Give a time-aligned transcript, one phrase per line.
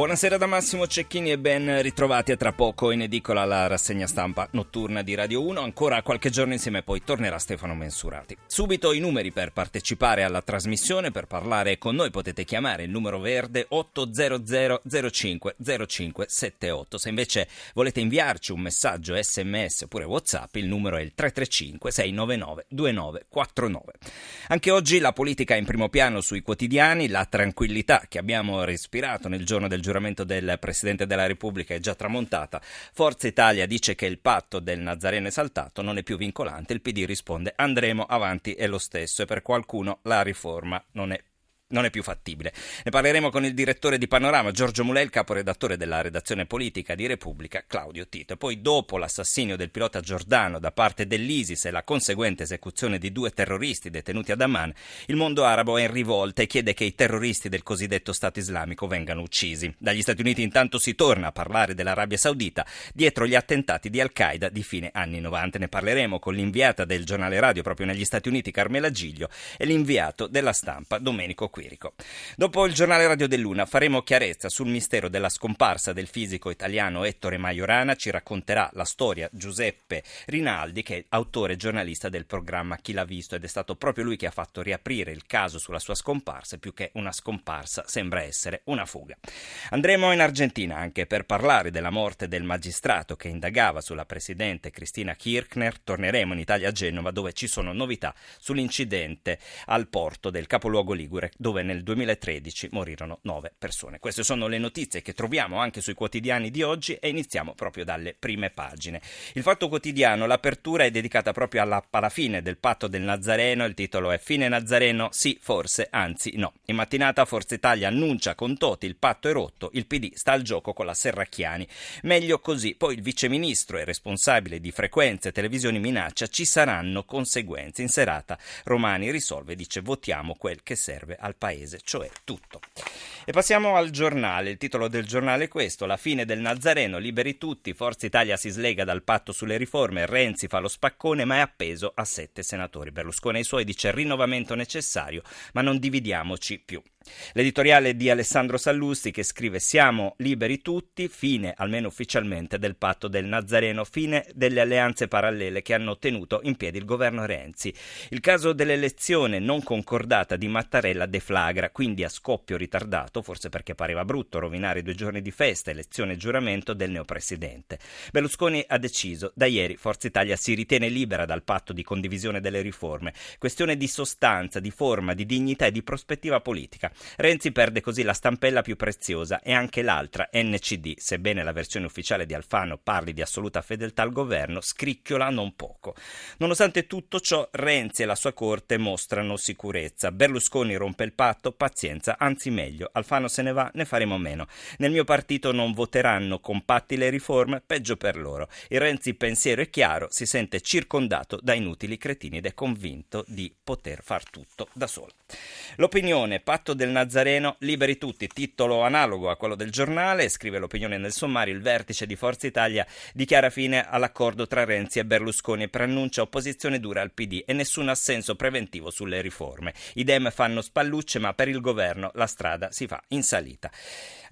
[0.00, 4.48] Buonasera da Massimo Cecchini e ben ritrovati a tra poco in edicola la rassegna stampa
[4.52, 5.60] notturna di Radio 1.
[5.60, 8.34] Ancora qualche giorno insieme poi tornerà Stefano Mensurati.
[8.46, 13.18] Subito i numeri per partecipare alla trasmissione, per parlare con noi potete chiamare il numero
[13.18, 16.96] verde 800 05 05 78.
[16.96, 22.64] Se invece volete inviarci un messaggio sms oppure whatsapp il numero è il 335 699
[22.70, 23.92] 2949.
[24.48, 29.28] Anche oggi la politica è in primo piano sui quotidiani, la tranquillità che abbiamo respirato
[29.28, 32.60] nel giorno del giuramento del Presidente della Repubblica è già tramontata.
[32.62, 36.72] Forza Italia dice che il patto del Nazareno saltato, non è più vincolante.
[36.72, 41.20] Il PD risponde andremo avanti è lo stesso e per qualcuno la riforma non è
[41.70, 42.52] non è più fattibile.
[42.84, 47.06] Ne parleremo con il direttore di Panorama, Giorgio Mulè, il caporedattore della redazione politica di
[47.06, 48.34] Repubblica, Claudio Tito.
[48.34, 53.12] E poi, dopo l'assassinio del pilota Giordano da parte dell'ISIS e la conseguente esecuzione di
[53.12, 54.72] due terroristi detenuti ad Amman,
[55.06, 58.86] il mondo arabo è in rivolta e chiede che i terroristi del cosiddetto Stato islamico
[58.86, 59.72] vengano uccisi.
[59.78, 64.48] Dagli Stati Uniti intanto si torna a parlare dell'Arabia Saudita dietro gli attentati di Al-Qaeda
[64.48, 65.58] di fine anni 90.
[65.58, 70.26] Ne parleremo con l'inviata del giornale radio proprio negli Stati Uniti, Carmela Giglio, e l'inviato
[70.26, 71.59] della stampa, Domenico Qui.
[71.60, 71.92] Quirico.
[72.36, 77.36] Dopo il giornale Radio dell'Una faremo chiarezza sul mistero della scomparsa del fisico italiano Ettore
[77.36, 82.94] Majorana, ci racconterà la storia Giuseppe Rinaldi che è autore e giornalista del programma Chi
[82.94, 85.94] l'ha visto ed è stato proprio lui che ha fatto riaprire il caso sulla sua
[85.94, 89.18] scomparsa, più che una scomparsa sembra essere una fuga.
[89.68, 95.14] Andremo in Argentina anche per parlare della morte del magistrato che indagava sulla presidente Cristina
[95.14, 100.94] Kirchner, torneremo in Italia a Genova dove ci sono novità sull'incidente al porto del capoluogo
[100.94, 103.98] Ligure dove dove nel 2013 morirono nove persone.
[103.98, 108.14] Queste sono le notizie che troviamo anche sui quotidiani di oggi e iniziamo proprio dalle
[108.16, 109.00] prime pagine.
[109.32, 113.74] Il Fatto Quotidiano, l'apertura è dedicata proprio alla, alla fine del patto del Nazareno, il
[113.74, 116.52] titolo è Fine Nazareno, sì, forse, anzi no.
[116.66, 120.42] In mattinata Forza Italia annuncia con Toti il patto è rotto, il PD sta al
[120.42, 121.66] gioco con la Serracchiani.
[122.02, 127.82] Meglio così, poi il viceministro e responsabile di frequenze e televisioni minaccia ci saranno conseguenze.
[127.82, 132.60] In serata Romani risolve, dice votiamo quel che serve al paese cioè tutto.
[133.24, 134.50] E passiamo al giornale.
[134.50, 137.72] Il titolo del giornale è questo: La fine del Nazareno, liberi tutti.
[137.72, 140.04] Forza Italia si slega dal patto sulle riforme.
[140.04, 142.90] Renzi fa lo spaccone, ma è appeso a sette senatori.
[142.90, 145.22] Berlusconi ai suoi dice rinnovamento necessario,
[145.54, 146.82] ma non dividiamoci più.
[147.32, 153.24] L'editoriale di Alessandro Sallusti che scrive Siamo liberi tutti, fine almeno ufficialmente del patto del
[153.24, 157.72] Nazareno, fine delle alleanze parallele che hanno tenuto in piedi il governo Renzi.
[158.10, 164.04] Il caso dell'elezione non concordata di Mattarella deflagra, quindi a scoppio ritardato, forse perché pareva
[164.04, 167.78] brutto rovinare due giorni di festa, elezione e giuramento del neopresidente.
[168.12, 172.60] Berlusconi ha deciso, da ieri Forza Italia si ritiene libera dal patto di condivisione delle
[172.60, 176.89] riforme, questione di sostanza, di forma, di dignità e di prospettiva politica.
[177.16, 182.26] Renzi perde così la stampella più preziosa e anche l'altra, NCD, sebbene la versione ufficiale
[182.26, 185.94] di Alfano parli di assoluta fedeltà al governo, scricchiola non poco.
[186.38, 190.12] Nonostante tutto ciò, Renzi e la sua corte mostrano sicurezza.
[190.12, 194.46] Berlusconi rompe il patto, pazienza, anzi meglio, Alfano se ne va, ne faremo meno.
[194.78, 198.48] Nel mio partito non voteranno compatti le riforme, peggio per loro.
[198.68, 203.54] Il Renzi pensiero è chiaro, si sente circondato da inutili cretini ed è convinto di
[203.62, 205.12] poter far tutto da solo.
[205.76, 211.12] L'opinione, patto del Nazareno, liberi tutti, titolo analogo a quello del giornale, scrive l'opinione nel
[211.12, 216.22] sommario, il vertice di Forza Italia dichiara fine all'accordo tra Renzi e Berlusconi e preannuncia
[216.22, 219.74] opposizione dura al PD e nessun assenso preventivo sulle riforme.
[219.96, 223.70] I Dem fanno spallucce ma per il governo la strada si fa in salita.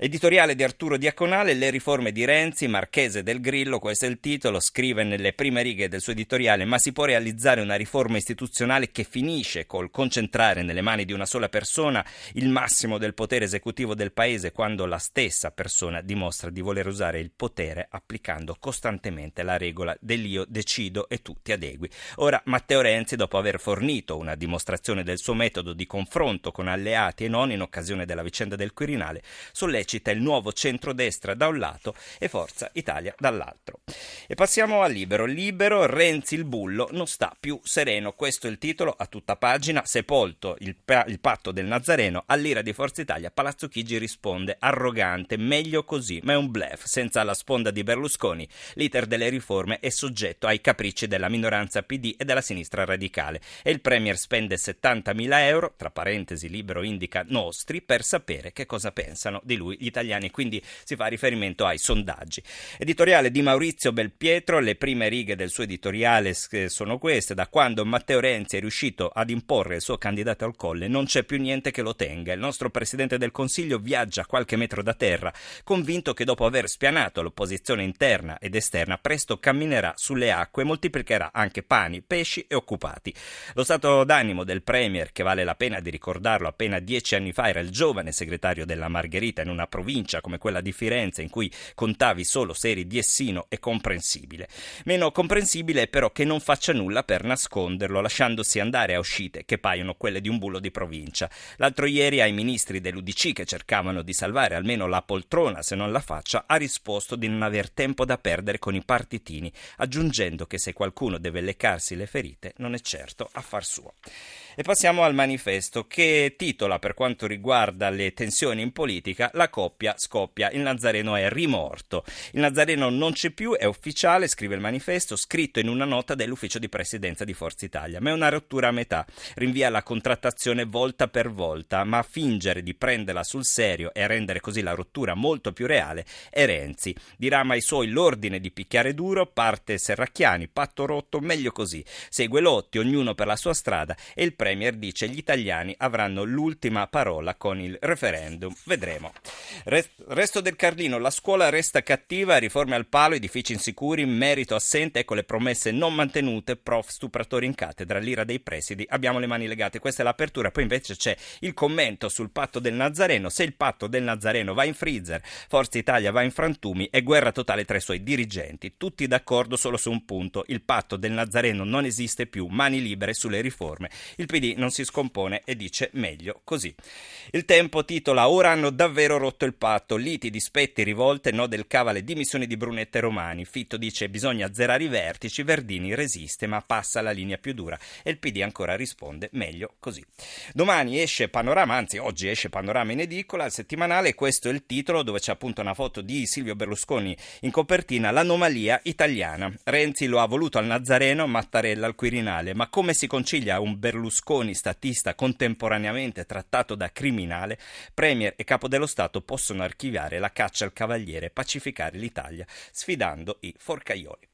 [0.01, 4.61] Editoriale di Arturo Diaconale, le riforme di Renzi, Marchese del Grillo, questo è il titolo,
[4.61, 9.03] scrive nelle prime righe del suo editoriale, ma si può realizzare una riforma istituzionale che
[9.03, 12.07] finisce col concentrare nelle mani di una sola persona
[12.39, 17.19] il massimo del potere esecutivo del paese quando la stessa persona dimostra di voler usare
[17.19, 21.91] il potere applicando costantemente la regola dell'io decido e tu ti adegui.
[22.17, 27.25] Ora Matteo Renzi, dopo aver fornito una dimostrazione del suo metodo di confronto con alleati
[27.25, 31.97] e non in occasione della vicenda del Quirinale, sollecita il nuovo centrodestra da un lato
[32.21, 33.81] e Forza Italia dall'altro.
[34.29, 35.25] E passiamo a Libero.
[35.25, 38.13] Libero, Renzi il bullo non sta più sereno.
[38.13, 39.83] Questo è il titolo a tutta pagina.
[39.85, 40.77] Sepolto il,
[41.07, 46.35] il patto del Nazareno All'ira di Forza Italia Palazzo Chigi risponde arrogante, meglio così, ma
[46.35, 48.47] è un blef, senza la sponda di Berlusconi.
[48.75, 53.71] L'iter delle riforme è soggetto ai capricci della minoranza PD e della sinistra radicale e
[53.71, 59.41] il Premier spende 70.000 euro, tra parentesi libero indica nostri, per sapere che cosa pensano
[59.43, 62.43] di lui gli italiani, quindi si fa riferimento ai sondaggi.
[62.77, 68.21] Editoriale di Maurizio Belpietro, le prime righe del suo editoriale sono queste, da quando Matteo
[68.21, 71.81] Renzi è riuscito ad imporre il suo candidato al colle non c'è più niente che
[71.81, 72.17] lo tenga.
[72.27, 75.33] Il nostro Presidente del Consiglio viaggia qualche metro da terra,
[75.65, 81.31] convinto che dopo aver spianato l'opposizione interna ed esterna, presto camminerà sulle acque e moltiplicherà
[81.33, 83.15] anche pani, pesci e occupati.
[83.55, 87.49] Lo stato d'animo del Premier, che vale la pena di ricordarlo, appena dieci anni fa
[87.49, 91.53] era il giovane segretario della Margherita in una provincia come quella di Firenze, in cui
[91.75, 94.49] contavi solo seri di Essino, è comprensibile.
[94.85, 99.59] Meno comprensibile è però che non faccia nulla per nasconderlo, lasciandosi andare a uscite che
[99.59, 101.29] paiono quelle di un bullo di provincia.
[101.57, 106.01] L'altro ieri ai ministri dell'UDC che cercavano di salvare almeno la poltrona, se non la
[106.01, 110.73] faccia, ha risposto di non aver tempo da perdere con i partitini, aggiungendo che se
[110.73, 113.95] qualcuno deve leccarsi le ferite non è certo affar suo.
[114.59, 119.95] E passiamo al manifesto che titola per quanto riguarda le tensioni in politica La coppia
[119.97, 122.03] scoppia, il Nazareno è rimorto.
[122.33, 126.59] Il Nazareno non c'è più, è ufficiale, scrive il manifesto, scritto in una nota dell'ufficio
[126.59, 129.07] di presidenza di Forza Italia, ma è una rottura a metà.
[129.37, 134.61] Rinvia la contrattazione volta per volta, ma fingere di prenderla sul serio e rendere così
[134.63, 136.93] la rottura molto più reale è Renzi.
[137.17, 141.85] Dirama ai suoi l'ordine di picchiare duro, parte Serracchiani, patto rotto, meglio così.
[142.09, 146.87] Segue Lotti, ognuno per la sua strada e il Premier dice gli italiani avranno l'ultima
[146.87, 148.55] parola con il referendum.
[148.65, 149.13] Vedremo.
[149.65, 155.13] Resto del Carlino, la scuola resta cattiva, riforme al palo, edifici insicuri, merito assente, ecco
[155.13, 159.81] le promesse non mantenute, prof stupratori in cattedra, l'ira dei presidi, abbiamo le mani legate.
[159.81, 163.29] Questa è l'apertura, poi invece c'è il commento sul patto del Nazareno.
[163.29, 167.33] Se il patto del Nazareno va in freezer, Forza Italia va in frantumi e guerra
[167.33, 168.77] totale tra i suoi dirigenti.
[168.79, 173.13] Tutti d'accordo solo su un punto, il patto del Nazareno non esiste più, mani libere
[173.13, 173.91] sulle riforme.
[174.17, 176.73] Il PD non si scompone e dice meglio così.
[177.31, 182.05] Il tempo titola Ora hanno davvero rotto il patto, liti, dispetti, rivolte, no del cavale,
[182.05, 183.45] dimissioni di Brunetta e Romani.
[183.45, 188.11] Fitto dice bisogna azzerare i vertici, Verdini resiste ma passa la linea più dura e
[188.11, 190.05] il PD ancora risponde meglio così.
[190.55, 195.03] Domani esce Panorama, anzi oggi esce Panorama in edicola, il settimanale, questo è il titolo
[195.03, 199.53] dove c'è appunto una foto di Silvio Berlusconi in copertina, l'anomalia italiana.
[199.65, 204.27] Renzi lo ha voluto al Nazareno, Mattarella al Quirinale, ma come si concilia un Berlusconi
[204.29, 207.59] Berlusconi, statista contemporaneamente trattato da criminale,
[207.95, 213.39] Premier e Capo dello Stato possono archiviare la caccia al cavaliere e pacificare l'Italia, sfidando
[213.41, 214.29] i forcaioli.